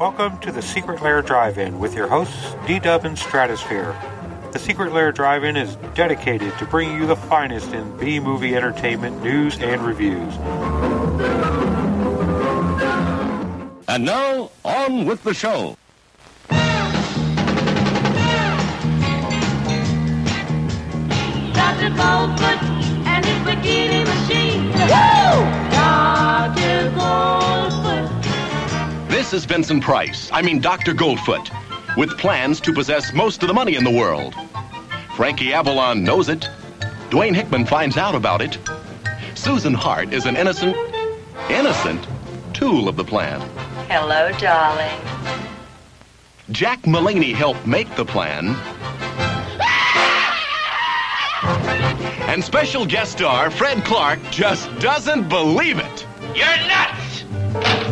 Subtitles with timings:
[0.00, 3.94] Welcome to the Secret Lair Drive-In with your hosts D-Dub and Stratosphere.
[4.50, 9.58] The Secret Lair Drive-In is dedicated to bringing you the finest in B-movie entertainment news
[9.58, 10.34] and reviews.
[13.88, 15.76] And now, on with the show.
[21.52, 21.90] Dr.
[21.90, 22.62] Goldfoot
[23.04, 24.70] and his bikini machine.
[24.88, 25.69] Dr.
[29.20, 30.94] This is Vincent Price, I mean Dr.
[30.94, 31.50] Goldfoot,
[31.94, 34.34] with plans to possess most of the money in the world.
[35.14, 36.48] Frankie Avalon knows it.
[37.10, 38.56] Dwayne Hickman finds out about it.
[39.34, 40.74] Susan Hart is an innocent,
[41.50, 42.08] innocent
[42.54, 43.42] tool of the plan.
[43.90, 44.98] Hello, darling.
[46.50, 48.56] Jack Mullaney helped make the plan.
[52.26, 56.06] And special guest star Fred Clark just doesn't believe it.
[56.34, 57.89] You're nuts!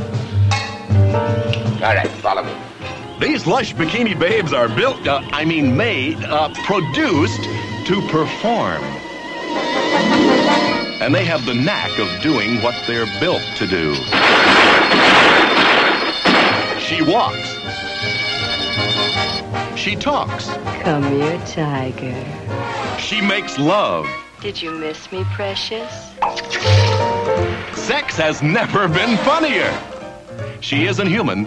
[1.19, 2.53] All right, follow me.
[3.21, 7.43] These lush bikini babes are built, uh, I mean made, uh, produced
[7.87, 8.83] to perform.
[11.01, 13.95] And they have the knack of doing what they're built to do.
[16.81, 17.49] She walks.
[19.79, 20.49] She talks.
[20.83, 22.99] Come here, tiger.
[22.99, 24.07] She makes love.
[24.41, 25.91] Did you miss me, precious?
[27.75, 29.73] Sex has never been funnier.
[30.61, 31.45] She isn't human.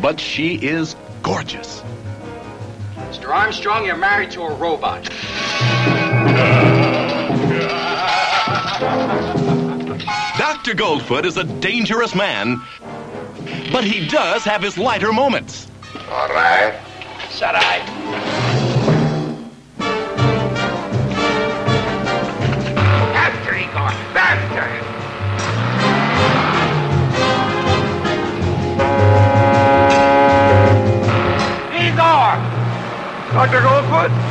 [0.00, 1.82] But she is gorgeous.
[2.96, 3.28] Mr.
[3.28, 5.04] Armstrong, you're married to a robot.
[10.38, 10.74] Dr.
[10.74, 12.60] Goldfoot is a dangerous man,
[13.72, 15.68] but he does have his lighter moments.
[16.10, 16.78] All right.
[17.30, 17.82] Shut eye.
[23.12, 24.81] Faster, Igor, faster!
[33.42, 33.60] Dr.
[33.60, 34.21] Goldfoot?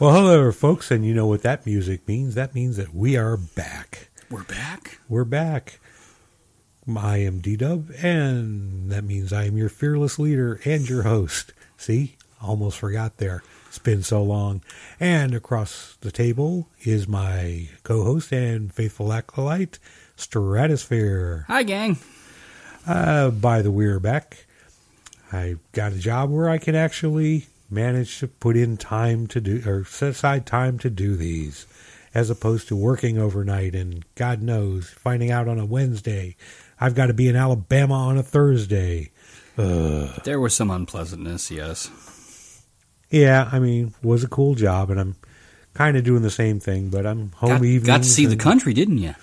[0.00, 2.34] Well, hello, folks, and you know what that music means.
[2.34, 4.08] That means that we are back.
[4.30, 4.98] We're back.
[5.10, 5.78] We're back.
[6.96, 11.52] I am D Dub, and that means I am your fearless leader and your host.
[11.76, 13.42] See, almost forgot there.
[13.68, 14.62] It's been so long.
[14.98, 19.78] And across the table is my co host and faithful acolyte,
[20.16, 21.44] Stratosphere.
[21.46, 21.98] Hi, gang.
[22.86, 24.46] Uh, by the we're back.
[25.30, 29.62] I got a job where I can actually manage to put in time to do,
[29.66, 31.66] or set aside time to do these,
[32.14, 36.36] as opposed to working overnight and God knows, finding out on a Wednesday.
[36.80, 39.10] I've got to be in Alabama on a Thursday.
[39.56, 41.90] There was some unpleasantness, yes.
[43.10, 45.16] Yeah, I mean, was a cool job, and I'm
[45.74, 47.86] kind of doing the same thing, but I'm home Got, evenings.
[47.86, 49.14] got to see the country, didn't you?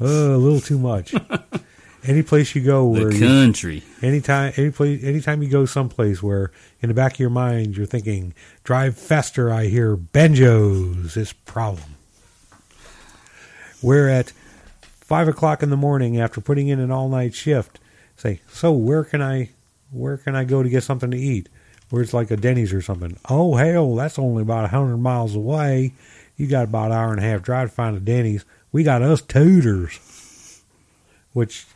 [0.00, 1.14] Uh, a little too much.
[2.06, 3.82] Any place you go where The you, country.
[4.00, 7.86] anytime any place anytime you go someplace where in the back of your mind you're
[7.86, 8.32] thinking
[8.64, 11.14] drive faster i hear banjos.
[11.14, 11.90] This problem.
[13.80, 14.32] Where at
[14.82, 17.78] five o'clock in the morning after putting in an all night shift
[18.16, 19.50] say so where can i
[19.90, 21.48] where can i go to get something to eat?
[21.90, 23.16] Where it's like a denny's or something.
[23.28, 25.92] Oh hell that's only about a hundred miles away.
[26.36, 28.44] You got about an hour and a half drive to find a denny's.
[28.70, 29.98] We got us tutors
[31.32, 31.66] which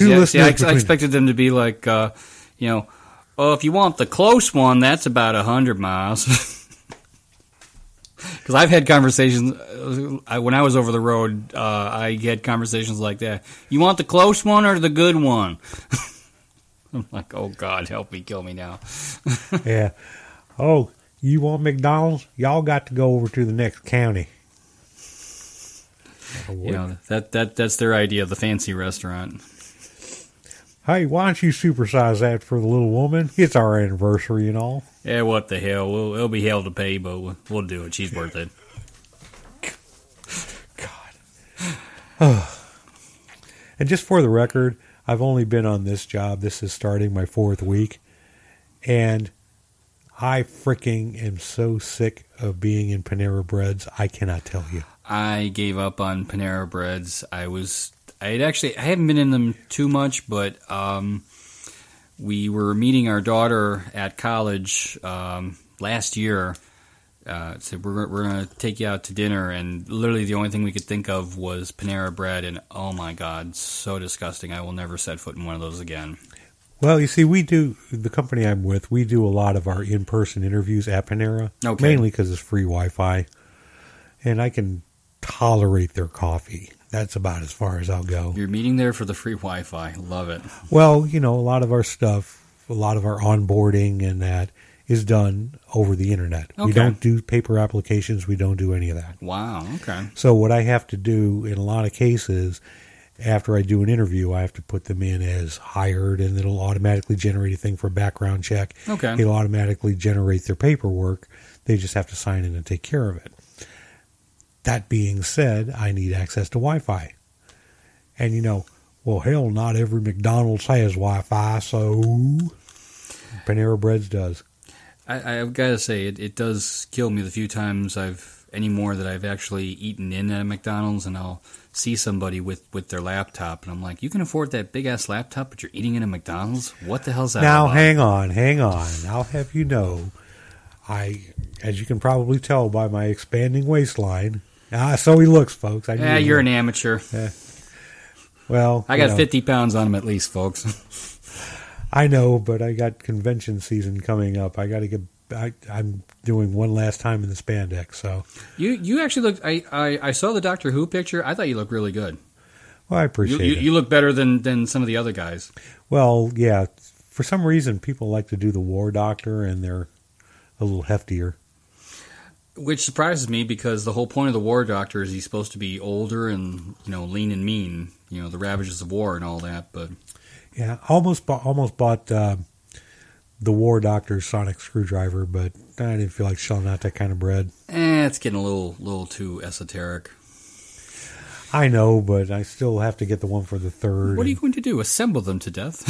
[0.00, 2.10] two See, I- see, I, ex- I expected them to be like, uh,
[2.58, 2.86] you know,
[3.38, 6.26] oh, if you want the close one, that's about a hundred miles.
[8.38, 11.54] Because I've had conversations uh, I, when I was over the road.
[11.54, 11.60] Uh,
[11.90, 13.44] I had conversations like that.
[13.70, 15.56] You want the close one or the good one?
[16.92, 18.78] I'm like, oh God, help me, kill me now.
[19.64, 19.92] Yeah.
[20.58, 20.90] Oh,
[21.22, 22.26] you want McDonald's?
[22.36, 24.28] Y'all got to go over to the next county.
[26.48, 29.40] You know that that that's their idea of the fancy restaurant.
[30.90, 33.30] Hey, why don't you supersize that for the little woman?
[33.36, 34.82] It's our anniversary and all.
[35.04, 35.88] Yeah, what the hell?
[35.88, 37.94] We'll, it'll be hell to pay, but we'll, we'll do it.
[37.94, 38.48] She's worth it.
[42.18, 42.44] God.
[43.78, 44.76] and just for the record,
[45.06, 46.40] I've only been on this job.
[46.40, 48.00] This is starting my fourth week.
[48.84, 49.30] And
[50.20, 53.86] I freaking am so sick of being in Panera Breads.
[53.96, 54.82] I cannot tell you.
[55.04, 57.22] I gave up on Panera Breads.
[57.30, 61.24] I was I actually I haven't been in them too much, but um,
[62.18, 66.56] we were meeting our daughter at college um, last year.
[67.26, 70.62] Uh, said we're we're gonna take you out to dinner, and literally the only thing
[70.62, 74.52] we could think of was Panera Bread, and oh my god, so disgusting!
[74.52, 76.16] I will never set foot in one of those again.
[76.80, 79.82] Well, you see, we do, the company I'm with, we do a lot of our
[79.82, 81.50] in person interviews at Panera.
[81.64, 81.88] Okay.
[81.88, 83.26] Mainly because it's free Wi Fi.
[84.24, 84.82] And I can
[85.20, 86.70] tolerate their coffee.
[86.90, 88.32] That's about as far as I'll go.
[88.36, 89.94] You're meeting there for the free Wi-Fi.
[89.98, 90.42] Love it.
[90.70, 94.50] Well, you know, a lot of our stuff, a lot of our onboarding and that
[94.90, 96.50] is done over the internet.
[96.58, 99.22] We don't do paper applications, we don't do any of that.
[99.22, 99.64] Wow.
[99.76, 100.08] Okay.
[100.16, 102.60] So, what I have to do in a lot of cases,
[103.24, 106.60] after I do an interview, I have to put them in as hired, and it'll
[106.60, 108.74] automatically generate a thing for a background check.
[108.88, 109.12] Okay.
[109.12, 111.28] It'll automatically generate their paperwork.
[111.66, 113.32] They just have to sign in and take care of it.
[114.64, 117.14] That being said, I need access to Wi Fi.
[118.18, 118.66] And you know,
[119.04, 122.02] well, hell, not every McDonald's has Wi Fi, so
[123.46, 124.42] Panera Breads does.
[125.08, 128.96] I, I've got to say, it, it does kill me the few times I've anymore
[128.96, 131.42] that I've actually eaten in at a McDonald's, and I'll
[131.72, 135.08] see somebody with with their laptop, and I'm like, you can afford that big ass
[135.08, 136.70] laptop, but you're eating in a McDonald's.
[136.84, 137.42] What the hell's that?
[137.42, 137.76] Now, about?
[137.76, 138.88] hang on, hang on.
[139.06, 140.10] I'll have you know,
[140.88, 141.22] I,
[141.62, 144.42] as you can probably tell by my expanding waistline,
[144.72, 145.88] ah, so he looks, folks.
[145.88, 146.98] I Yeah, you're an amateur.
[148.48, 148.84] well.
[148.88, 151.18] I you got know, 50 pounds on him at least, folks.
[151.92, 154.58] I know, but I got convention season coming up.
[154.58, 155.00] I got to get.
[155.32, 157.94] I, I'm doing one last time in the spandex.
[157.96, 158.24] So,
[158.56, 159.40] you you actually looked.
[159.44, 161.24] I, I I saw the Doctor Who picture.
[161.24, 162.18] I thought you looked really good.
[162.88, 163.58] well, I You, appreciate you, it.
[163.58, 165.52] you look better than than some of the other guys.
[165.88, 166.66] well, yeah.
[167.10, 169.88] For some reason, people like to do the War Doctor, and they're
[170.60, 171.34] a little heftier.
[172.60, 175.58] Which surprises me because the whole point of the War Doctor is he's supposed to
[175.58, 177.88] be older and you know lean and mean.
[178.10, 179.72] You know the ravages of war and all that.
[179.72, 179.90] But
[180.54, 182.36] Yeah, almost bought, almost bought uh,
[183.40, 187.18] the War Doctor's sonic screwdriver, but I didn't feel like shelling out that kind of
[187.18, 187.50] bread.
[187.68, 190.10] eh, it's getting a little little too esoteric.
[191.52, 194.16] I know, but I still have to get the one for the third.
[194.16, 194.78] What are you going to do?
[194.80, 195.82] Assemble them to death?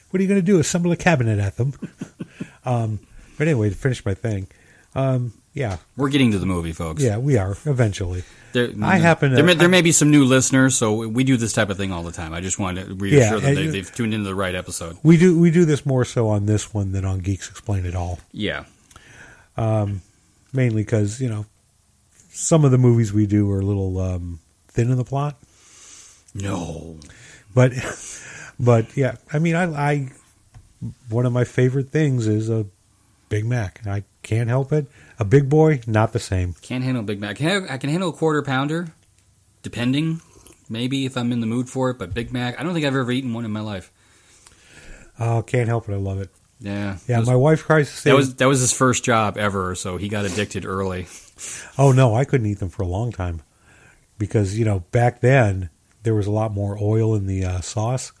[0.10, 0.58] what are you going to do?
[0.58, 1.74] Assemble a cabinet at them?
[2.64, 2.98] um,
[3.38, 4.48] but anyway, to finish my thing,
[4.96, 7.02] um, yeah, We're getting to the movie, folks.
[7.02, 8.22] yeah, we are eventually.
[8.52, 11.36] There, I happen to- There may, there may be some new listeners, so we do
[11.36, 12.32] this type of thing all the time.
[12.32, 14.96] I just wanted to reassure Yeah, and they, you- they've tuned into the right episode.
[15.02, 17.94] We do we do this more so on this one than on Geeks Explain It
[17.94, 18.64] All, Yeah.
[19.56, 21.46] mainly because you know
[22.30, 25.36] some of the movies we do are a little um, thin in the plot.
[26.34, 26.96] No.
[27.54, 27.72] but
[28.60, 30.08] but yeah i mean I, I
[31.08, 32.66] one of my favorite things is a
[33.28, 34.86] big mac i can't help it
[35.20, 37.32] a big boy not the same Can't handle Big Mac.
[37.32, 38.88] I can, I can handle a quarter pounder,
[39.62, 40.20] depending,
[40.68, 41.98] maybe if I'm in the mood for it.
[41.98, 43.92] But Big Mac, I don't think I've ever eaten one in my life.
[45.18, 46.96] oh can't help it i love it Yeah.
[47.06, 49.74] yeah was- my wife tries to say that was that was his first job ever,
[49.74, 51.06] so he got addicted early.
[51.78, 53.42] oh no i couldn't eat them for a long time
[54.18, 55.70] because you know back then
[56.02, 58.12] there was a lot more oil in the uh, sauce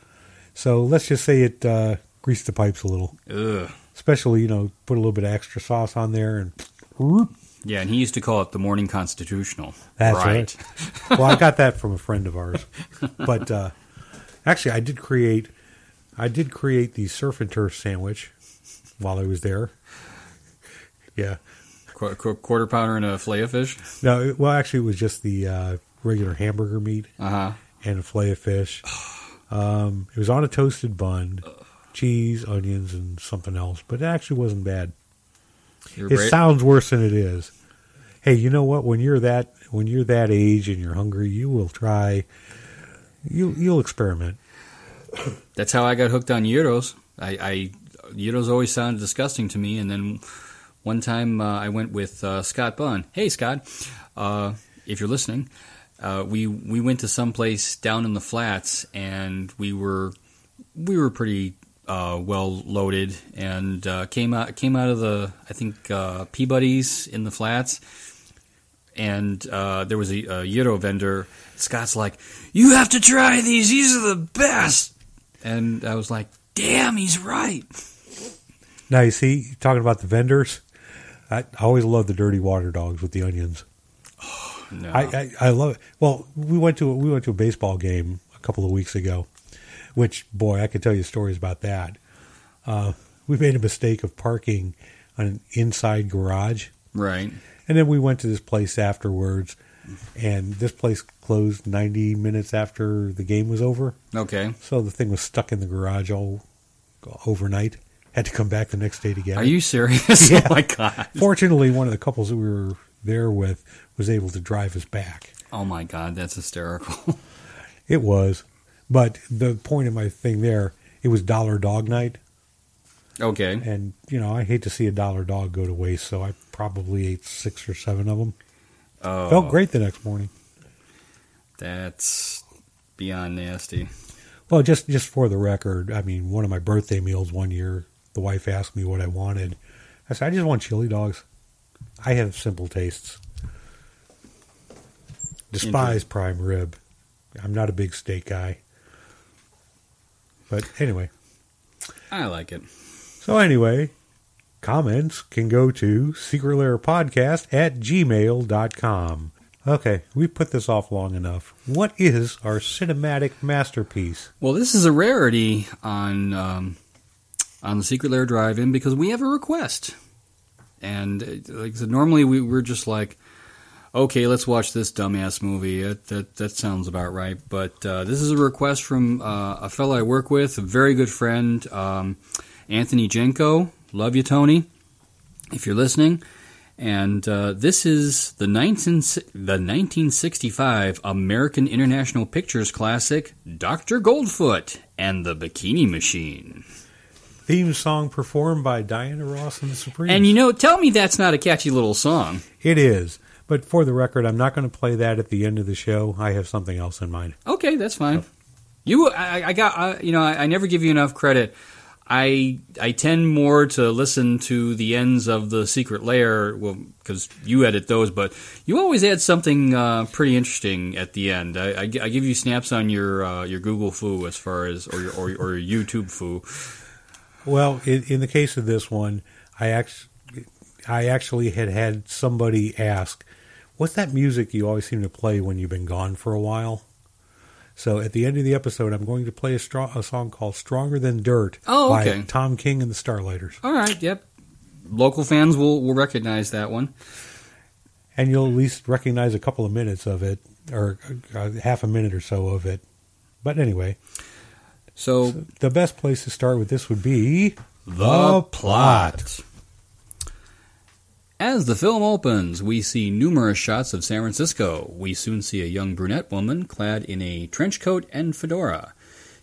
[0.54, 3.70] so let's just say it uh, greased the pipes a little Ugh.
[3.94, 6.52] especially you know put a little bit of extra sauce on there and.
[7.64, 9.74] Yeah, and he used to call it the morning constitutional.
[9.96, 10.56] That's right.
[11.10, 12.64] well, I got that from a friend of ours.
[13.18, 13.70] But uh,
[14.46, 15.48] Actually, I did create,
[16.16, 18.30] I did create the surf and turf sandwich
[18.98, 19.70] while I was there.
[21.16, 21.36] Yeah.
[21.94, 23.76] Qu- qu- quarter pounder and a fillet of fish.
[24.02, 27.52] No, it- well, actually, it was just the uh, regular hamburger meat Uh huh.
[27.84, 28.82] and a fillet of fish.
[29.50, 31.40] Um, it was on a toasted bun,
[31.92, 34.92] cheese, onions, and something else, but it actually wasn't bad.
[35.96, 37.52] You're It sounds worse than it is.
[38.22, 38.84] Hey, you know what?
[38.84, 42.24] When you're that when you're that age and you're hungry, you will try.
[43.24, 44.38] You you'll experiment.
[45.54, 46.94] That's how I got hooked on gyros.
[47.18, 47.70] I, I
[48.14, 50.20] gyros always sounded disgusting to me, and then
[50.82, 53.06] one time uh, I went with uh, Scott Bunn.
[53.12, 53.68] Hey, Scott,
[54.16, 54.54] uh,
[54.86, 55.48] if you're listening,
[56.00, 60.12] uh, we we went to some place down in the flats, and we were
[60.74, 61.54] we were pretty
[61.90, 67.06] uh, well loaded, and uh, came out came out of the I think uh, Peabody's
[67.06, 67.80] in the flats.
[68.96, 71.26] And uh, there was a, a gyro vendor.
[71.56, 72.18] Scott's like,
[72.52, 73.70] "You have to try these.
[73.70, 74.94] These are the best."
[75.42, 77.64] And I was like, damn, he's right.
[78.90, 80.60] Now you see, talking about the vendors,
[81.30, 83.64] I, always love the dirty water dogs with the onions.
[84.72, 84.92] No.
[84.92, 85.78] I, I, I love it.
[85.98, 89.26] Well, we went to we went to a baseball game a couple of weeks ago,
[90.00, 91.98] which boy, I could tell you stories about that.
[92.66, 92.94] Uh,
[93.26, 94.74] we made a mistake of parking
[95.18, 97.30] on an inside garage, right.
[97.68, 99.56] and then we went to this place afterwards,
[100.16, 103.94] and this place closed ninety minutes after the game was over.
[104.16, 104.54] Okay.
[104.62, 106.44] So the thing was stuck in the garage all
[107.26, 107.76] overnight.
[108.12, 109.48] Had to come back the next day to get Are it.
[109.48, 110.30] you serious?
[110.30, 110.46] Yeah.
[110.50, 111.08] Oh my god.
[111.14, 112.72] Fortunately, one of the couples that we were
[113.04, 113.62] there with
[113.98, 115.34] was able to drive us back.
[115.52, 117.18] Oh my god, that's hysterical.
[117.88, 118.44] It was,
[118.90, 122.18] but the point of my thing there, it was dollar dog night,
[123.20, 123.52] okay.
[123.52, 126.34] and you know I hate to see a dollar dog go to waste, so I
[126.52, 128.34] probably ate six or seven of them.
[129.02, 130.28] Oh, Felt great the next morning.
[131.58, 132.42] That's
[132.96, 133.88] beyond nasty.
[134.50, 137.86] Well, just just for the record, I mean, one of my birthday meals one year,
[138.14, 139.56] the wife asked me what I wanted.
[140.08, 141.22] I said, I just want chili dogs.
[142.04, 143.18] I have simple tastes.
[145.52, 146.76] Despise prime rib.
[147.42, 148.58] I'm not a big steak guy.
[150.50, 151.10] But anyway,
[152.10, 152.62] I like it.
[152.68, 153.90] so anyway,
[154.60, 159.32] comments can go to Secret Podcast at gmail.com.
[159.66, 161.54] Okay, we put this off long enough.
[161.66, 164.30] What is our cinematic masterpiece?
[164.40, 166.76] Well, this is a rarity on um,
[167.62, 169.94] on the Secret Lair Drive-In because we have a request,
[170.80, 173.18] and uh, like I said, normally we, we're just like,
[173.94, 175.82] okay, let's watch this dumbass movie.
[175.82, 177.38] That that, that sounds about right.
[177.48, 180.94] But uh, this is a request from uh, a fellow I work with, a very
[180.94, 182.16] good friend, um,
[182.68, 183.70] Anthony Jenko.
[183.92, 184.64] Love you, Tony.
[185.52, 186.22] If you're listening.
[186.80, 189.00] And uh, this is the 19,
[189.34, 194.00] the 1965 American International Pictures classic, Dr.
[194.00, 196.64] Goldfoot and the Bikini Machine.
[197.50, 200.10] Theme song performed by Diana Ross and the Supremes.
[200.10, 202.40] And you know, tell me that's not a catchy little song.
[202.62, 203.18] It is.
[203.50, 205.74] But for the record, I'm not going to play that at the end of the
[205.74, 206.14] show.
[206.16, 207.34] I have something else in mind.
[207.44, 208.24] Okay, that's fine.
[208.84, 211.52] You, I, I got, I, you know, I, I never give you enough credit.
[212.06, 217.28] I, I tend more to listen to the ends of the Secret Lair, well, because
[217.44, 218.32] you edit those, but
[218.66, 221.56] you always add something uh, pretty interesting at the end.
[221.56, 224.86] I, I, I give you snaps on your uh, your Google foo as far as,
[224.86, 226.42] or your or, or your YouTube foo.
[227.44, 229.22] Well, in, in the case of this one,
[229.58, 230.46] I actually,
[230.86, 233.24] I actually had had somebody ask,
[233.80, 236.82] "What's that music you always seem to play when you've been gone for a while?"
[237.74, 240.30] So at the end of the episode, I'm going to play a, strong, a song
[240.30, 242.22] called "Stronger Than Dirt" Oh, by okay.
[242.26, 244.24] Tom King and the Starlighters, All right, yep.
[244.90, 246.92] Local fans will will recognize that one.
[248.16, 250.40] and you'll at least recognize a couple of minutes of it,
[250.72, 250.98] or
[251.34, 252.80] uh, half a minute or so of it.
[253.42, 253.96] But anyway,
[254.94, 257.54] So the best place to start with this would be
[257.86, 259.40] The plot.
[261.40, 264.92] As the film opens, we see numerous shots of San Francisco.
[264.94, 268.92] We soon see a young brunette woman clad in a trench coat and fedora.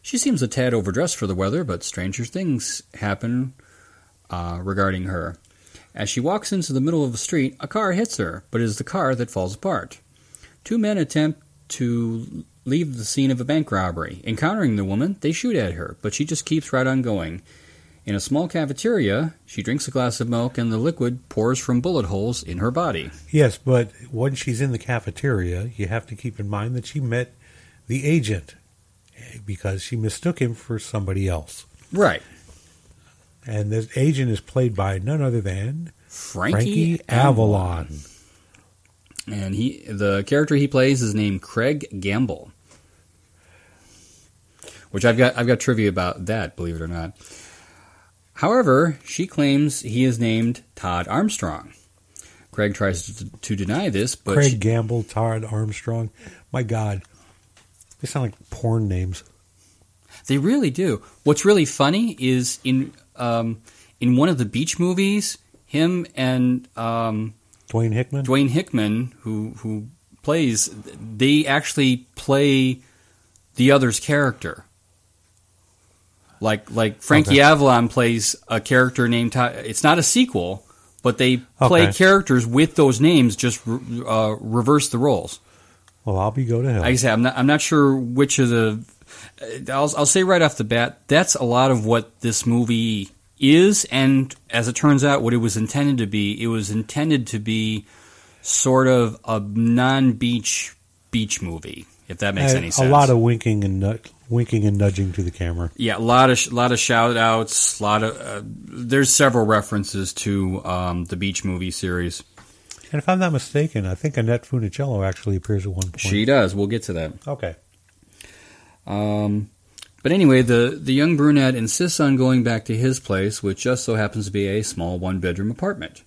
[0.03, 3.55] She seems a tad overdressed for the weather, but stranger things happen
[4.29, 5.37] uh, regarding her.
[5.95, 8.65] As she walks into the middle of the street, a car hits her, but it
[8.65, 9.99] is the car that falls apart.
[10.63, 14.21] Two men attempt to leave the scene of a bank robbery.
[14.23, 17.41] Encountering the woman, they shoot at her, but she just keeps right on going.
[18.07, 21.81] In a small cafeteria, she drinks a glass of milk and the liquid pours from
[21.81, 23.11] bullet holes in her body.
[23.29, 27.01] Yes, but when she's in the cafeteria, you have to keep in mind that she
[27.01, 27.35] met
[27.87, 28.55] the agent
[29.45, 31.65] because she mistook him for somebody else.
[31.91, 32.21] Right.
[33.45, 37.99] And this agent is played by none other than Frankie, Frankie Avalon.
[39.29, 42.51] And he the character he plays is named Craig Gamble.
[44.91, 47.13] which I've got I've got trivia about that, believe it or not.
[48.37, 51.73] However, she claims he is named Todd Armstrong.
[52.51, 56.11] Craig tries to, to deny this, but Craig she- Gamble, Todd Armstrong.
[56.51, 57.01] My God,
[57.99, 59.23] they sound like porn names.
[60.27, 61.01] They really do.
[61.23, 63.61] What's really funny is in um,
[63.99, 67.33] in one of the beach movies, him and um,
[67.69, 68.23] Dwayne Hickman.
[68.23, 69.87] Dwayne Hickman, who who
[70.21, 72.81] plays, they actually play
[73.55, 74.65] the other's character.
[76.39, 77.41] Like like Frankie Okay.
[77.41, 79.35] Avalon plays a character named.
[79.35, 80.65] It's not a sequel,
[81.03, 81.93] but they play Okay.
[81.93, 83.35] characters with those names.
[83.35, 85.39] Just uh, reverse the roles.
[86.05, 86.81] Well, I'll be go to hell.
[86.83, 88.83] Like I said, I'm not, I'm not sure which of the.
[89.71, 93.85] I'll, I'll say right off the bat, that's a lot of what this movie is,
[93.91, 96.41] and as it turns out, what it was intended to be.
[96.41, 97.85] It was intended to be
[98.41, 100.75] sort of a non-beach
[101.11, 102.87] beach movie, if that makes And any sense.
[102.87, 103.99] a lot of winking and nu-
[104.29, 105.71] winking and nudging to the camera.
[105.75, 108.17] yeah, a lot of sh- lot of shout outs, a lot of.
[108.17, 112.23] Uh, there's several references to um, the beach movie series.
[112.91, 115.99] And if I'm not mistaken, I think Annette Funicello actually appears at one point.
[115.99, 116.55] She does.
[116.55, 117.13] We'll get to that.
[117.27, 117.55] okay.
[118.85, 119.49] Um,
[120.03, 123.83] but anyway, the, the young brunette insists on going back to his place, which just
[123.83, 126.03] so happens to be a small one bedroom apartment.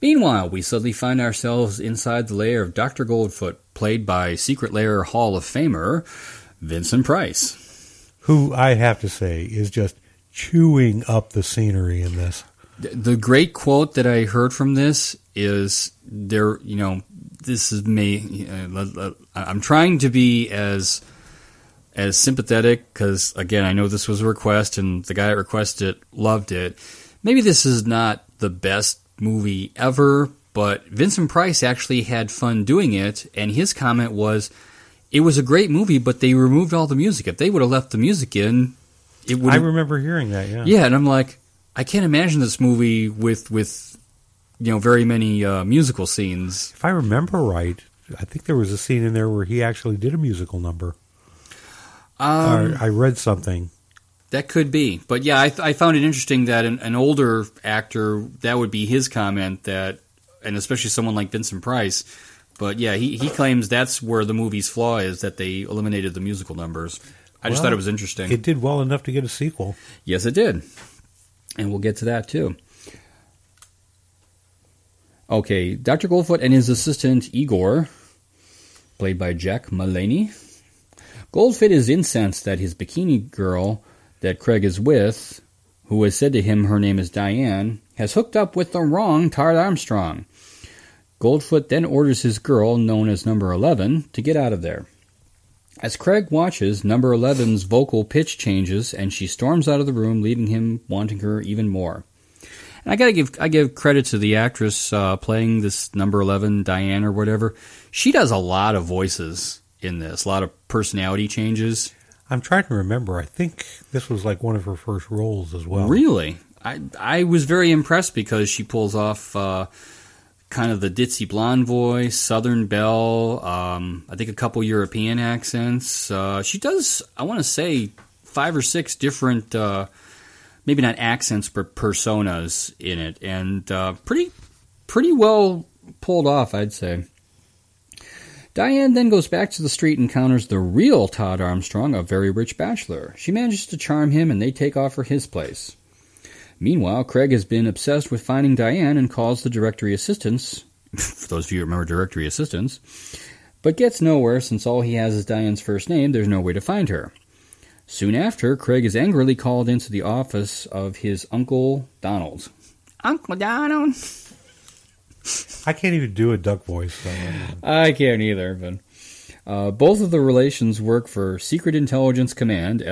[0.00, 3.04] Meanwhile, we suddenly find ourselves inside the lair of Dr.
[3.04, 6.06] Goldfoot, played by Secret Lair Hall of Famer
[6.60, 8.12] Vincent Price.
[8.20, 9.96] Who I have to say is just
[10.30, 12.44] chewing up the scenery in this.
[12.78, 17.02] The great quote that I heard from this is there, you know,
[17.42, 18.46] this is me.
[18.48, 21.00] Uh, I'm trying to be as
[21.96, 25.96] as sympathetic because again, I know this was a request and the guy that requested
[25.96, 26.78] it loved it.
[27.24, 32.92] Maybe this is not the best movie ever, but Vincent Price actually had fun doing
[32.92, 34.50] it, and his comment was,
[35.10, 37.28] "It was a great movie, but they removed all the music.
[37.28, 38.74] If they would have left the music in,
[39.26, 40.48] it would." I remember hearing that.
[40.48, 40.64] Yeah.
[40.64, 41.38] Yeah, and I'm like,
[41.76, 43.96] I can't imagine this movie with with
[44.58, 46.72] you know very many uh, musical scenes.
[46.74, 47.80] If I remember right,
[48.18, 50.96] I think there was a scene in there where he actually did a musical number.
[52.18, 53.70] Um, or I read something.
[54.30, 58.28] That could be, but yeah, I, I found it interesting that an, an older actor
[58.40, 60.00] that would be his comment that,
[60.44, 62.04] and especially someone like Vincent Price.
[62.58, 66.20] But yeah, he, he claims that's where the movie's flaw is that they eliminated the
[66.20, 67.00] musical numbers.
[67.42, 68.30] I just thought it was interesting.
[68.30, 69.76] It did well enough to get a sequel.
[70.04, 70.62] Yes, it did.
[71.56, 72.56] And we'll get to that too.
[75.30, 76.08] Okay, Dr.
[76.08, 77.88] Goldfoot and his assistant Igor,
[78.98, 80.30] played by Jack Mullaney.
[81.32, 83.84] Goldfoot is incensed that his bikini girl
[84.20, 85.40] that Craig is with,
[85.86, 89.30] who has said to him her name is Diane, has hooked up with the wrong
[89.30, 90.26] Todd Armstrong.
[91.20, 94.86] Goldfoot then orders his girl, known as Number 11, to get out of there.
[95.80, 100.22] As Craig watches, number 11's vocal pitch changes and she storms out of the room,
[100.22, 102.04] leaving him wanting her even more.
[102.84, 106.64] And I gotta give I give credit to the actress uh, playing this number 11,
[106.64, 107.54] Diane or whatever.
[107.92, 111.94] She does a lot of voices in this, a lot of personality changes.
[112.30, 113.18] I'm trying to remember.
[113.18, 115.88] I think this was like one of her first roles as well.
[115.88, 119.66] Really, I I was very impressed because she pulls off uh,
[120.50, 123.44] kind of the ditzy blonde voice, Southern Belle.
[123.44, 126.10] Um, I think a couple European accents.
[126.10, 127.02] Uh, she does.
[127.16, 127.90] I want to say
[128.24, 129.86] five or six different, uh,
[130.66, 134.30] maybe not accents, but personas in it, and uh, pretty
[134.86, 135.66] pretty well
[136.00, 137.04] pulled off, I'd say.
[138.58, 142.28] Diane then goes back to the street and encounters the real Todd Armstrong, a very
[142.28, 143.14] rich bachelor.
[143.16, 145.76] She manages to charm him and they take off for his place.
[146.58, 150.64] Meanwhile, Craig has been obsessed with finding Diane and calls the directory assistants,
[150.96, 152.80] for those of you who remember directory assistants,
[153.62, 156.60] but gets nowhere since all he has is Diane's first name, there's no way to
[156.60, 157.12] find her.
[157.86, 162.48] Soon after, Craig is angrily called into the office of his uncle Donald.
[163.04, 163.94] Uncle Donald?
[165.66, 166.94] I can't even do a duck voice.
[166.94, 167.10] So,
[167.62, 168.74] I can't either, but
[169.46, 172.82] uh, both of the relations work for Secret Intelligence Command,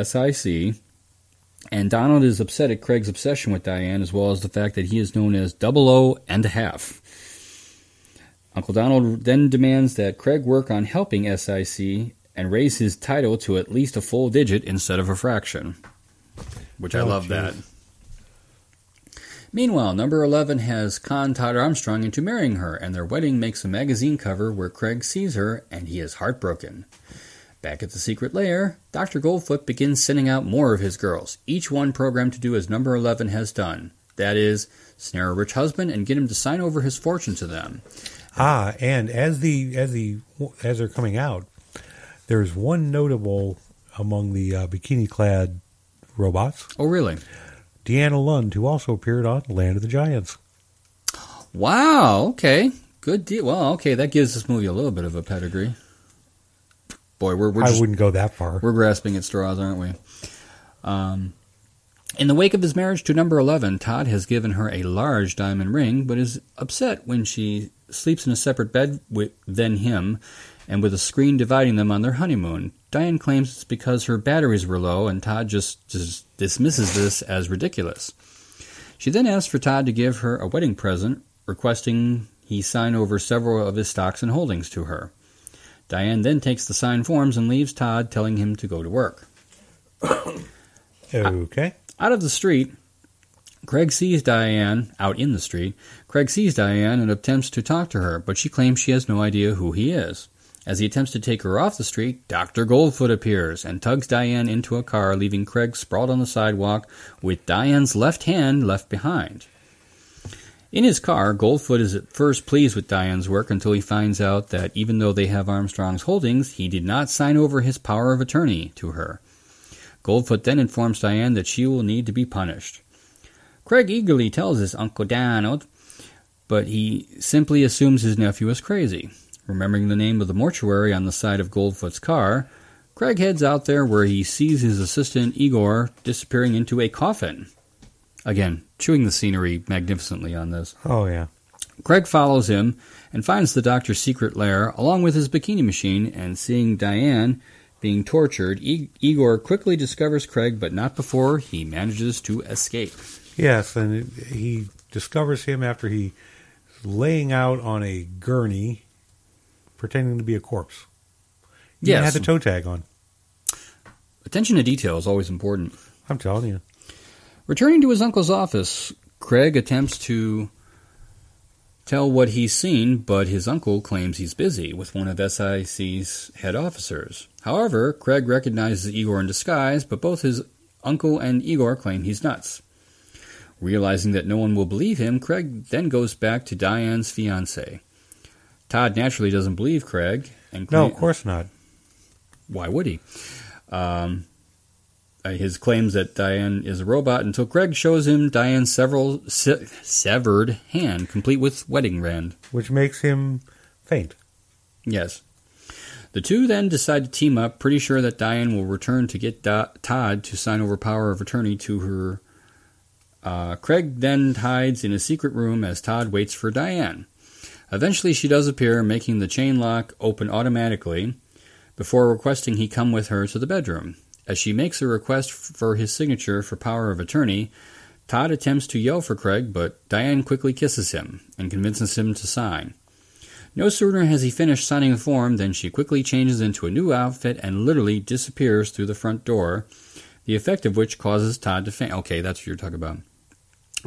[1.73, 4.87] and Donald is upset at Craig's obsession with Diane, as well as the fact that
[4.87, 7.03] he is known as Double O and a half.
[8.55, 13.59] Uncle Donald then demands that Craig work on helping SIC and raise his title to
[13.59, 15.75] at least a full digit instead of a fraction,
[16.79, 17.31] which I Oh, love geez.
[17.31, 17.55] that.
[19.57, 23.69] Meanwhile, number 11 has conned Todd Armstrong into marrying her, and their wedding makes a
[23.69, 26.85] magazine cover where Craig sees her and he is heartbroken.
[27.63, 29.19] Back at the secret lair, Dr.
[29.19, 32.95] Goldfoot begins sending out more of his girls, each one programmed to do as number
[32.95, 33.93] 11 has done.
[34.17, 37.47] That is, snare a rich husband and get him to sign over his fortune to
[37.47, 37.81] them.
[38.37, 40.19] ah, and as the as the
[40.63, 41.47] as they're coming out,
[42.27, 43.57] there's one notable
[43.99, 45.63] among the uh, bikini-clad
[46.19, 47.17] robots, Oh, really?
[47.87, 50.37] Deanna Lund, who also appeared on Land of the Giants.
[51.55, 52.27] Wow.
[52.31, 52.73] Okay.
[53.01, 53.47] Good deal.
[53.47, 55.77] Well, okay, that gives this movie a little bit of a pedigree.
[57.21, 58.59] Boy, we're we're I wouldn't go that far.
[58.61, 59.93] we're grasping at straws, aren't we?
[60.83, 61.33] Um,
[62.19, 65.37] in the wake of his marriage to number eleven, Todd has given her a large
[65.37, 70.19] diamond ring, but is upset when she sleeps in a separate bed with than him,
[70.69, 72.73] and with a screen dividing them on their honeymoon.
[72.91, 77.49] Diane claims it's because her batteries were low, and Todd just, just dismisses this as
[77.49, 78.13] ridiculous.
[78.99, 83.19] She then asks for Todd to give her a wedding present, requesting he sign over
[83.19, 85.13] several of his stocks and holdings to her.
[85.89, 89.29] Diane then takes the signed forms and leaves Todd, telling him to go to work.
[91.15, 91.73] Okay.
[92.01, 92.75] Out of the street,
[93.65, 95.75] Craig sees Diane out in the street.
[96.09, 99.23] Craig sees Diane and attempts to talk to her, but she claims she has no
[99.23, 100.29] idea who he is.
[100.67, 102.67] As he attempts to take her off the street, Dr.
[102.67, 106.91] Goldfoot appears and tugs Diane into a car, leaving Craig sprawled on the sidewalk
[107.23, 109.47] with Diane's left hand left behind.
[110.73, 114.49] In his car, Goldfoot is at first pleased with Diane's work until he finds out
[114.49, 118.21] that even though they have Armstrong's holdings, he did not sign over his power of
[118.21, 119.21] attorney to her.
[120.03, 122.83] Goldfoot then informs Diane that she will need to be punished.
[123.65, 125.67] Craig eagerly tells his Uncle Donald,
[126.49, 129.11] but he simply assumes his nephew is crazy.
[129.47, 132.49] Remembering the name of the mortuary on the side of Goldfoot's car,
[132.95, 137.47] Craig heads out there where he sees his assistant Igor disappearing into a coffin.
[138.25, 140.75] Again, chewing the scenery magnificently on this.
[140.85, 141.27] Oh yeah.
[141.85, 142.77] Craig follows him
[143.13, 147.41] and finds the doctor's secret lair along with his bikini machine and seeing Diane
[147.81, 152.95] being tortured, I- Igor quickly discovers Craig, but not before he manages to escape.
[153.37, 156.13] Yes, and he discovers him after he
[156.83, 158.86] laying out on a gurney,
[159.77, 160.87] pretending to be a corpse.
[161.81, 162.05] He Yes.
[162.05, 162.85] had the toe tag on.
[164.25, 165.75] Attention to detail is always important.
[166.09, 166.61] I'm telling you.
[167.47, 170.51] Returning to his uncle's office, Craig attempts to
[171.85, 176.57] tell what he's seen, but his uncle claims he's busy with one of SIC's head
[176.57, 177.29] officers.
[177.43, 180.43] However, Craig recognizes Igor in disguise, but both his
[180.83, 182.63] uncle and Igor claim he's nuts.
[183.61, 187.81] Realizing that no one will believe him, Craig then goes back to Diane's fiance.
[188.77, 191.47] Todd naturally doesn't believe Craig, and No, of course not.
[192.47, 193.01] why would he?
[193.71, 194.27] Um,
[195.25, 199.65] uh, his claims that Diane is a robot until Craig shows him Diane's several se-
[199.81, 202.37] severed hand, complete with wedding band.
[202.51, 203.41] Which makes him
[203.83, 204.15] faint.
[204.85, 205.23] Yes.
[206.13, 209.43] The two then decide to team up, pretty sure that Diane will return to get
[209.43, 212.21] Do- Todd to sign over power of attorney to her.
[213.23, 217.07] Uh, Craig then hides in a secret room as Todd waits for Diane.
[217.73, 221.15] Eventually, she does appear, making the chain lock open automatically
[221.77, 223.97] before requesting he come with her to the bedroom.
[224.27, 227.51] As she makes a request for his signature for power of attorney,
[228.09, 232.27] Todd attempts to yell for Craig, but Diane quickly kisses him and convinces him to
[232.27, 232.75] sign.
[233.55, 236.93] No sooner has he finished signing the form than she quickly changes into a new
[236.93, 239.67] outfit and literally disappears through the front door,
[240.25, 241.93] the effect of which causes Todd to faint.
[241.93, 242.99] Okay, that's what you're talking about.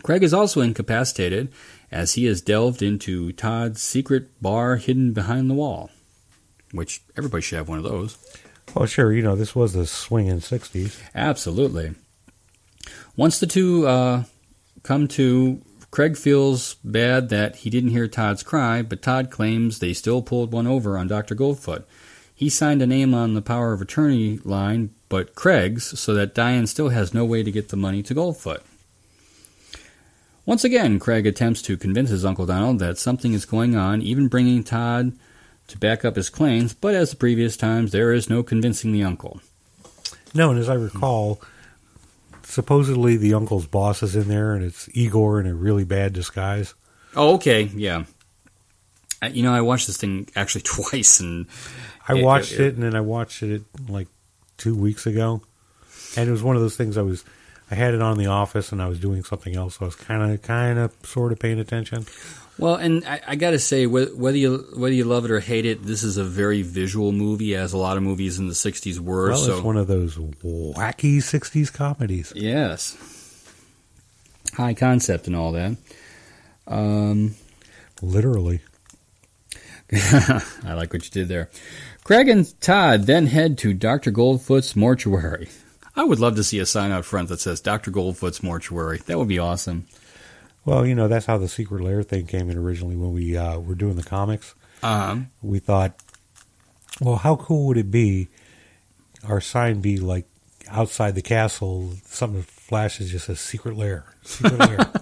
[0.04, 1.52] Craig is also incapacitated
[1.91, 5.89] as he has delved into Todd's secret bar hidden behind the wall,
[6.71, 8.17] which everybody should have one of those.
[8.75, 11.02] Well, sure, you know, this was the swinging 60s.
[11.15, 11.95] Absolutely.
[13.15, 14.23] Once the two uh,
[14.84, 19.93] come to, Craig feels bad that he didn't hear Todd's cry, but Todd claims they
[19.93, 21.36] still pulled one over on Dr.
[21.36, 21.84] Goldfoot.
[22.34, 26.67] He signed a name on the power of attorney line, but Craig's, so that Diane
[26.67, 28.62] still has no way to get the money to Goldfoot.
[30.50, 34.28] Once again, Craig attempts to convince his Uncle Donald that something is going on, even
[34.28, 35.12] bringing Todd
[35.68, 39.04] to back up his claims, but as the previous times, there is no convincing the
[39.04, 39.42] uncle.
[40.34, 41.40] No, and as I recall,
[42.42, 46.74] supposedly the uncle's boss is in there, and it's Igor in a really bad disguise.
[47.16, 48.06] Oh, okay, yeah.
[49.22, 51.46] I, you know, I watched this thing actually twice, and
[52.08, 54.08] I It- watched it- it, and then I watched it like
[54.58, 55.44] two weeks ago,
[56.18, 57.24] and it was one of those things I was.
[57.71, 59.86] I had it on in the office, and I was doing something else, so I
[59.86, 62.05] was kind of, kind of, sort of paying attention.
[62.58, 65.65] well, and I, I got to say, whether you whether you love it or hate
[65.65, 68.99] it, this is a very visual movie, as a lot of movies in the '60s
[68.99, 69.29] were.
[69.29, 72.34] Well, so, it's one of those wacky '60s comedies.
[72.36, 72.97] yes,
[74.55, 75.77] high concept and all that.
[76.67, 77.36] Um,
[78.01, 78.62] Literally,
[79.91, 81.49] I like what you did there.
[82.03, 84.12] Craig and Todd then head to Dr.
[84.12, 85.49] Goldfoot's mortuary.
[86.00, 87.92] I would love to see a sign out front that says Dr.
[87.92, 89.00] Goldfoot's mortuary.
[89.06, 89.88] That would be awesome.
[90.66, 93.60] well, you know that's how the secret lair thing came in originally when we uh,
[93.60, 94.56] were doing the comics.
[94.82, 96.02] Um, we thought,
[97.02, 98.30] well, how cool would it be?
[99.28, 100.26] our sign be like
[100.70, 104.06] outside the castle, something that flashes just says secret lair.
[104.24, 104.92] Secret lair.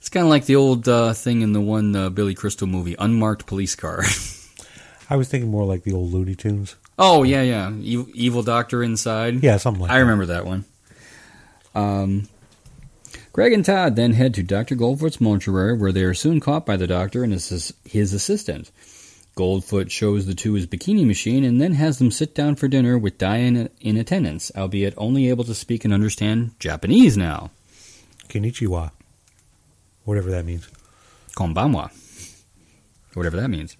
[0.00, 2.96] It's kind of like the old uh, thing in the one uh, Billy Crystal movie,
[2.98, 4.04] unmarked police car.
[5.10, 6.76] I was thinking more like the old Looney Tunes.
[6.98, 9.42] Oh yeah, yeah, evil, evil doctor inside.
[9.42, 10.00] Yeah, something like I that.
[10.00, 10.64] remember that one.
[11.74, 12.28] Um,
[13.32, 14.74] Greg and Todd then head to Dr.
[14.74, 18.72] Goldfoot's mortuary, where they are soon caught by the doctor and his, his assistant.
[19.36, 22.98] Goldfoot shows the two his bikini machine and then has them sit down for dinner
[22.98, 27.52] with Diane in attendance, albeit only able to speak and understand Japanese now.
[28.28, 28.90] Konnichiwa.
[30.04, 30.68] Whatever that means.
[31.36, 31.92] Konbanwa.
[33.14, 33.76] Whatever that means.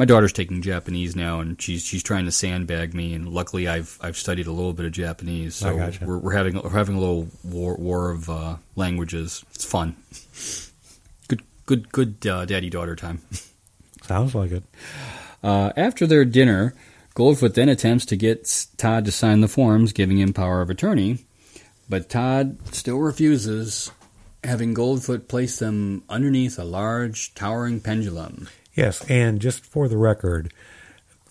[0.00, 3.12] My daughter's taking Japanese now, and she's she's trying to sandbag me.
[3.12, 6.06] And luckily, I've I've studied a little bit of Japanese, so gotcha.
[6.06, 9.44] we're, we're having we're having a little war war of uh, languages.
[9.54, 9.96] It's fun.
[11.28, 13.20] Good good good uh, daddy daughter time.
[14.04, 14.64] Sounds like it.
[15.42, 16.72] Uh, after their dinner,
[17.14, 21.18] Goldfoot then attempts to get Todd to sign the forms, giving him power of attorney,
[21.90, 23.92] but Todd still refuses,
[24.42, 28.48] having Goldfoot place them underneath a large, towering pendulum.
[28.74, 30.52] Yes, and just for the record,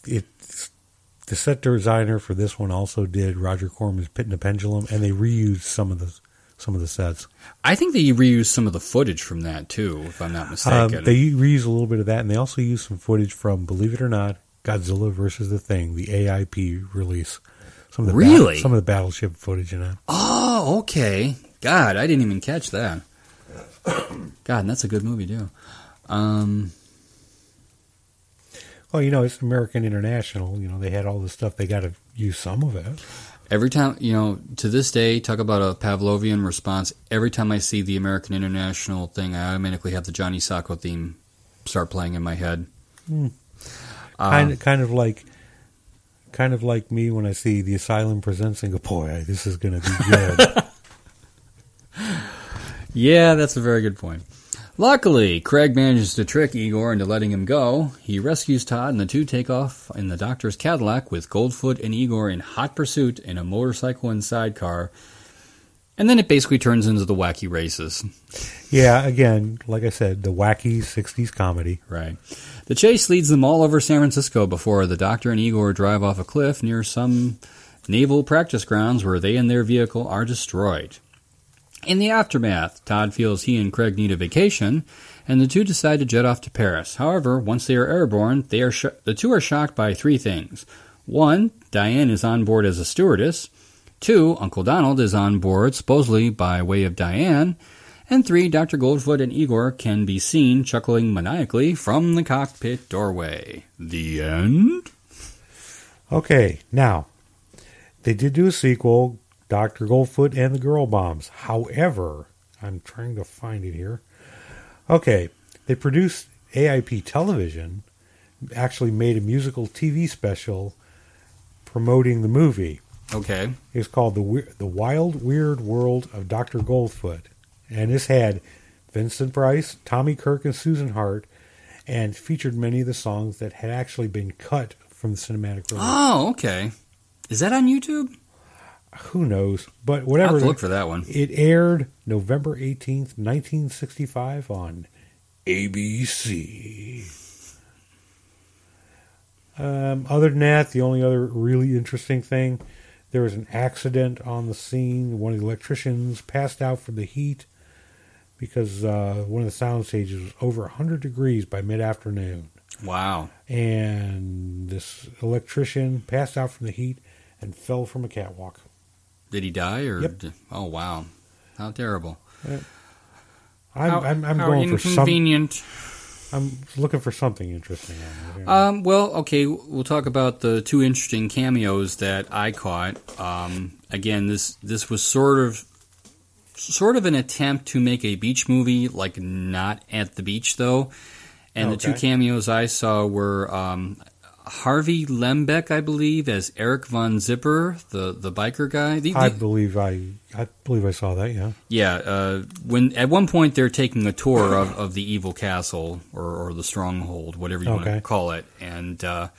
[0.05, 0.71] it's
[1.27, 5.03] the set designer for this one also did Roger Corman's Pit and the Pendulum, and
[5.03, 6.13] they reused some of the
[6.57, 7.27] some of the sets.
[7.63, 10.51] I think they reused some of the footage from that too, if I'm not Um,
[10.51, 11.03] mistaken.
[11.05, 13.93] they reused a little bit of that, and they also used some footage from, believe
[13.93, 17.39] it or not, Godzilla versus the Thing, the AIP release.
[17.91, 18.59] Some of the Really?
[18.59, 19.95] some of the battleship footage in it.
[20.09, 21.35] oh, okay.
[21.61, 23.01] God, I didn't even catch that.
[24.43, 25.49] God, that's a good movie too.
[26.09, 26.71] Um,
[28.91, 30.57] Well, you know, it's American International.
[30.59, 31.55] You know, they had all this stuff.
[31.55, 33.03] They got to use some of it.
[33.51, 36.93] Every time, you know, to this day, talk about a Pavlovian response.
[37.09, 41.17] Every time I see the American International thing, I automatically have the Johnny Sokko theme
[41.65, 42.67] start playing in my head.
[43.09, 43.31] Um,
[44.19, 45.25] kind of, kind of like,
[46.31, 49.79] kind of like me when I see the Asylum presents and go, this is going
[49.79, 50.63] to be good.
[52.93, 54.23] yeah, that's a very good point.
[54.79, 57.91] Luckily, Craig manages to trick Igor into letting him go.
[58.01, 61.93] He rescues Todd, and the two take off in the doctor's Cadillac with Goldfoot and
[61.93, 64.89] Igor in hot pursuit in a motorcycle and sidecar.
[65.97, 68.05] And then it basically turns into the wacky races.
[68.71, 71.81] yeah, again, like I said, the wacky '60s comedy.
[71.89, 72.15] Right.
[72.67, 76.19] The chase leads them all over San Francisco before the doctor and Igor drive off
[76.19, 77.37] a cliff near some
[77.89, 80.99] naval practice grounds where they and their vehicle are destroyed.
[81.89, 84.85] In the aftermath, Todd feels he and Craig need a vacation,
[85.27, 86.97] and the two decide to jet off to Paris.
[86.97, 90.67] However, once they are airborne, they are sho- the two are shocked by three things.
[91.07, 93.49] One, Diane is on board as a stewardess.
[93.99, 97.55] Two, Uncle Donald is on board, supposedly by way of Diane.
[98.07, 98.77] And three, Dr.
[98.77, 103.65] Goldfoot and Igor can be seen chuckling maniacally from the cockpit doorway.
[103.79, 104.91] The end?
[106.11, 107.07] Okay, now
[108.03, 109.17] they did do a sequel,
[109.49, 111.29] Doctor Goldfoot and the Girl Bombs.
[111.29, 112.27] However,
[112.61, 114.01] I'm trying to find it here.
[114.89, 115.29] Okay,
[115.65, 117.83] they produced AIP Television,
[118.55, 120.75] actually made a musical TV special
[121.65, 122.79] promoting the movie.
[123.13, 123.53] Okay.
[123.73, 127.23] It's called the Weir- the Wild Weird World of Doctor Goldfoot,
[127.69, 128.41] and this had
[128.91, 131.25] Vincent Price, Tommy Kirk, and Susan Hart,
[131.87, 135.85] and featured many of the songs that had actually been cut from the cinematic release.
[135.87, 136.71] Oh, okay.
[137.29, 138.15] Is that on YouTube?
[138.97, 139.67] Who knows?
[139.85, 140.33] But I'll whatever.
[140.33, 141.05] have to look for that one.
[141.07, 144.87] It aired November 18th, 1965 on
[145.45, 147.15] ABC.
[149.57, 152.61] Um, other than that, the only other really interesting thing,
[153.11, 155.19] there was an accident on the scene.
[155.19, 157.45] One of the electricians passed out from the heat
[158.37, 162.49] because uh, one of the sound stages was over 100 degrees by mid-afternoon.
[162.83, 163.29] Wow.
[163.49, 166.99] And this electrician passed out from the heat
[167.41, 168.61] and fell from a catwalk.
[169.31, 170.01] Did he die or?
[170.01, 170.17] Yep.
[170.19, 171.05] Did- oh, wow.
[171.57, 172.17] How terrible.
[172.47, 172.61] I'm,
[173.91, 174.91] How- I'm, I'm how going for some.
[174.91, 175.63] inconvenient.
[176.31, 177.95] I'm looking for something interesting.
[178.45, 182.97] Um, well, okay, we'll talk about the two interesting cameos that I caught.
[183.19, 185.63] Um, again, this this was sort of
[186.55, 190.91] sort of an attempt to make a beach movie, like not at the beach though.
[191.55, 193.99] And the two cameos I saw were um,
[194.49, 198.99] Harvey Lembeck, I believe, as Eric von Zipper, the the biker guy.
[198.99, 200.01] The- I believe I,
[200.35, 201.31] I believe I saw that.
[201.31, 201.51] Yeah.
[201.69, 206.01] yeah, uh, when at one point they're taking a tour of, of the evil castle
[206.13, 209.29] or, or the stronghold, whatever you want to call it, and uh,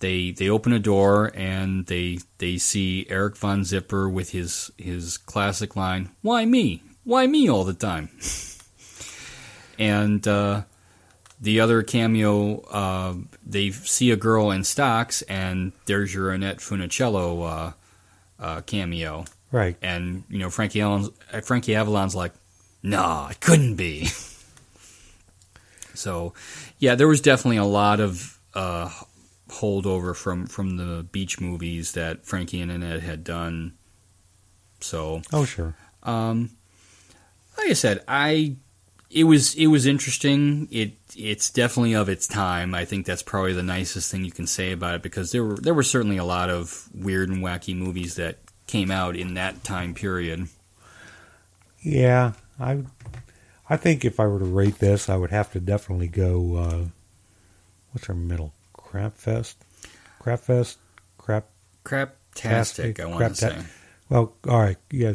[0.00, 5.16] they they open a door and they they see Eric von Zipper with his his
[5.16, 6.82] classic line, "Why me?
[7.04, 8.10] Why me all the time?"
[9.78, 10.62] and uh,
[11.40, 13.14] the other cameo, uh,
[13.46, 17.42] they see a girl in stocks, and there's your Annette Funicello
[18.38, 19.76] uh, uh, cameo, Right.
[19.82, 22.32] and you know Frankie Avalon's, uh, Frankie Avalon's like,
[22.82, 24.08] "Nah, it couldn't be."
[25.94, 26.32] so,
[26.78, 28.90] yeah, there was definitely a lot of uh,
[29.48, 33.74] holdover from from the beach movies that Frankie and Annette had done.
[34.80, 35.74] So, Oh, sure.
[36.02, 36.50] um,
[37.58, 38.56] like I said, I
[39.10, 40.68] it was it was interesting.
[40.70, 42.74] It it's definitely of its time.
[42.74, 45.56] I think that's probably the nicest thing you can say about it because there were
[45.56, 49.64] there were certainly a lot of weird and wacky movies that came out in that
[49.64, 50.48] time period.
[51.80, 52.84] Yeah, I
[53.68, 56.56] I think if I were to rate this, I would have to definitely go.
[56.56, 56.84] Uh,
[57.90, 58.54] what's our middle?
[58.72, 59.56] Crap fest,
[60.20, 60.78] crap fest,
[61.18, 61.46] crap.
[61.84, 63.56] Craptastic, I want to say.
[64.08, 65.14] Well, all right, yeah.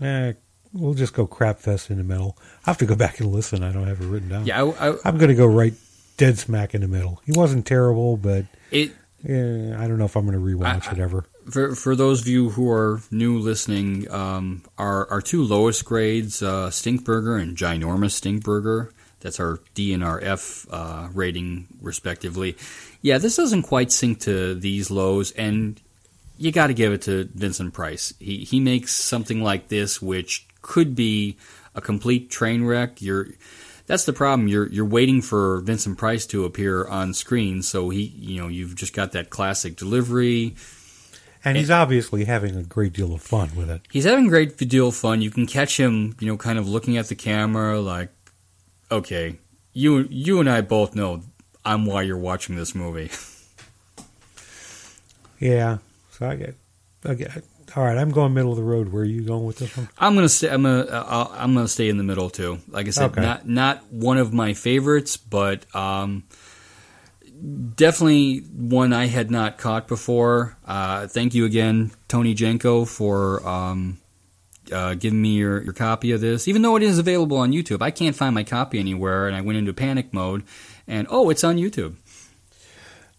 [0.00, 0.32] Eh,
[0.72, 2.36] we'll just go crap fest in the middle.
[2.66, 3.62] I have to go back and listen.
[3.62, 4.46] I don't have it written down.
[4.46, 5.74] Yeah, I, I, I'm going to go right
[6.16, 7.20] dead smack in the middle.
[7.24, 8.92] He wasn't terrible, but it
[9.28, 11.24] eh, I don't know if I'm going to rewatch I- it ever.
[11.50, 16.42] for for those of you who are new listening, um, our our two lowest grades,
[16.42, 18.90] uh, Stinkburger and Ginormous Stinkburger.
[19.20, 22.56] That's our D and our F uh, rating, respectively.
[23.02, 25.78] Yeah, this doesn't quite sink to these lows, and
[26.38, 28.14] you got to give it to Vincent Price.
[28.18, 31.36] He he makes something like this, which could be
[31.74, 33.00] a complete train wreck.
[33.02, 33.28] You're
[33.86, 34.48] that's the problem.
[34.48, 38.76] You're you're waiting for Vincent Price to appear on screen, so he you know you've
[38.76, 40.56] just got that classic delivery.
[41.42, 43.80] And he's obviously having a great deal of fun with it.
[43.90, 45.22] He's having a great deal of fun.
[45.22, 48.10] You can catch him, you know, kind of looking at the camera, like,
[48.92, 49.38] okay,
[49.72, 51.22] you you and I both know
[51.64, 53.10] I'm why you're watching this movie.
[55.40, 55.78] Yeah.
[56.10, 56.54] So I get,
[57.02, 57.44] Get.
[57.76, 58.88] All right, I'm going middle of the road.
[58.92, 59.88] Where are you going with this one?
[59.98, 60.50] I'm gonna stay.
[60.50, 60.82] I'm gonna.
[60.82, 62.58] Uh, I'm gonna stay in the middle too.
[62.68, 63.20] Like I said, Okay.
[63.22, 66.24] not not one of my favorites, but um,
[67.74, 70.56] definitely one I had not caught before.
[70.66, 73.98] Uh, thank you again, Tony Jenko, for um,
[74.72, 76.48] uh, giving me your, your copy of this.
[76.48, 79.40] Even though it is available on YouTube, I can't find my copy anywhere, and I
[79.40, 80.42] went into panic mode.
[80.86, 81.94] And oh, it's on YouTube.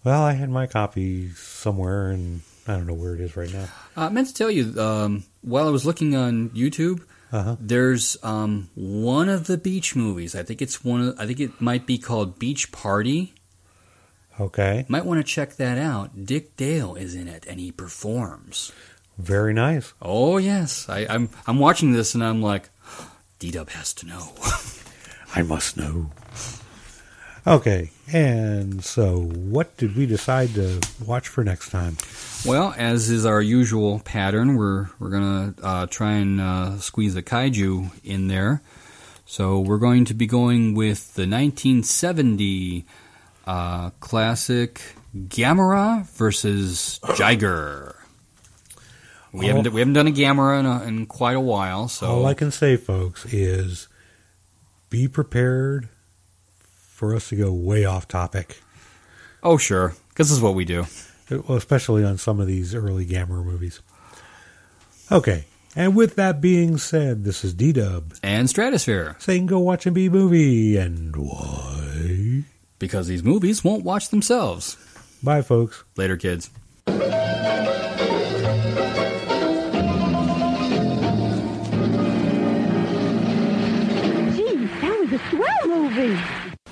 [0.04, 3.64] Well, I had my copy somewhere, and I don't know where it is right now.
[3.98, 7.56] Uh, I meant to tell you, um, while I was looking on YouTube, Uh-huh.
[7.60, 10.36] there's um, one of the beach movies.
[10.36, 11.02] I think it's one.
[11.10, 13.34] Of, I think it might be called Beach Party.
[14.40, 16.26] Okay, Might want to check that out.
[16.26, 18.72] Dick Dale is in it, and he performs.
[19.18, 19.94] very nice.
[20.02, 21.30] Oh yes, I, I'm.
[21.48, 22.70] I'm watching this, and I'm like,
[23.40, 24.34] D Dub has to know.
[25.36, 26.12] I must know.
[27.46, 31.98] Okay, and so what did we decide to watch for next time?
[32.46, 37.24] well, as is our usual pattern, we're we're gonna uh, try and uh, squeeze a
[37.24, 38.62] kaiju in there.
[39.26, 42.86] So we're going to be going with the 1970
[43.48, 44.82] uh, classic
[45.16, 47.96] Gamera versus Jiger.
[49.32, 52.26] We haven't we haven't done a Gamera in, a, in quite a while, so All
[52.26, 53.88] I can say, folks, is
[54.90, 55.88] be prepared
[57.02, 58.62] for us to go way off topic,
[59.42, 60.86] oh sure, this is what we do.
[61.32, 63.82] well, especially on some of these early Gamera movies.
[65.12, 69.88] Okay, and with that being said, this is D Dub And Stratosphere, saying go watch
[69.88, 72.44] a B movie, and why?
[72.78, 74.78] because these movies won't watch themselves.
[75.24, 75.84] Bye, folks.
[75.98, 76.52] Later, kids.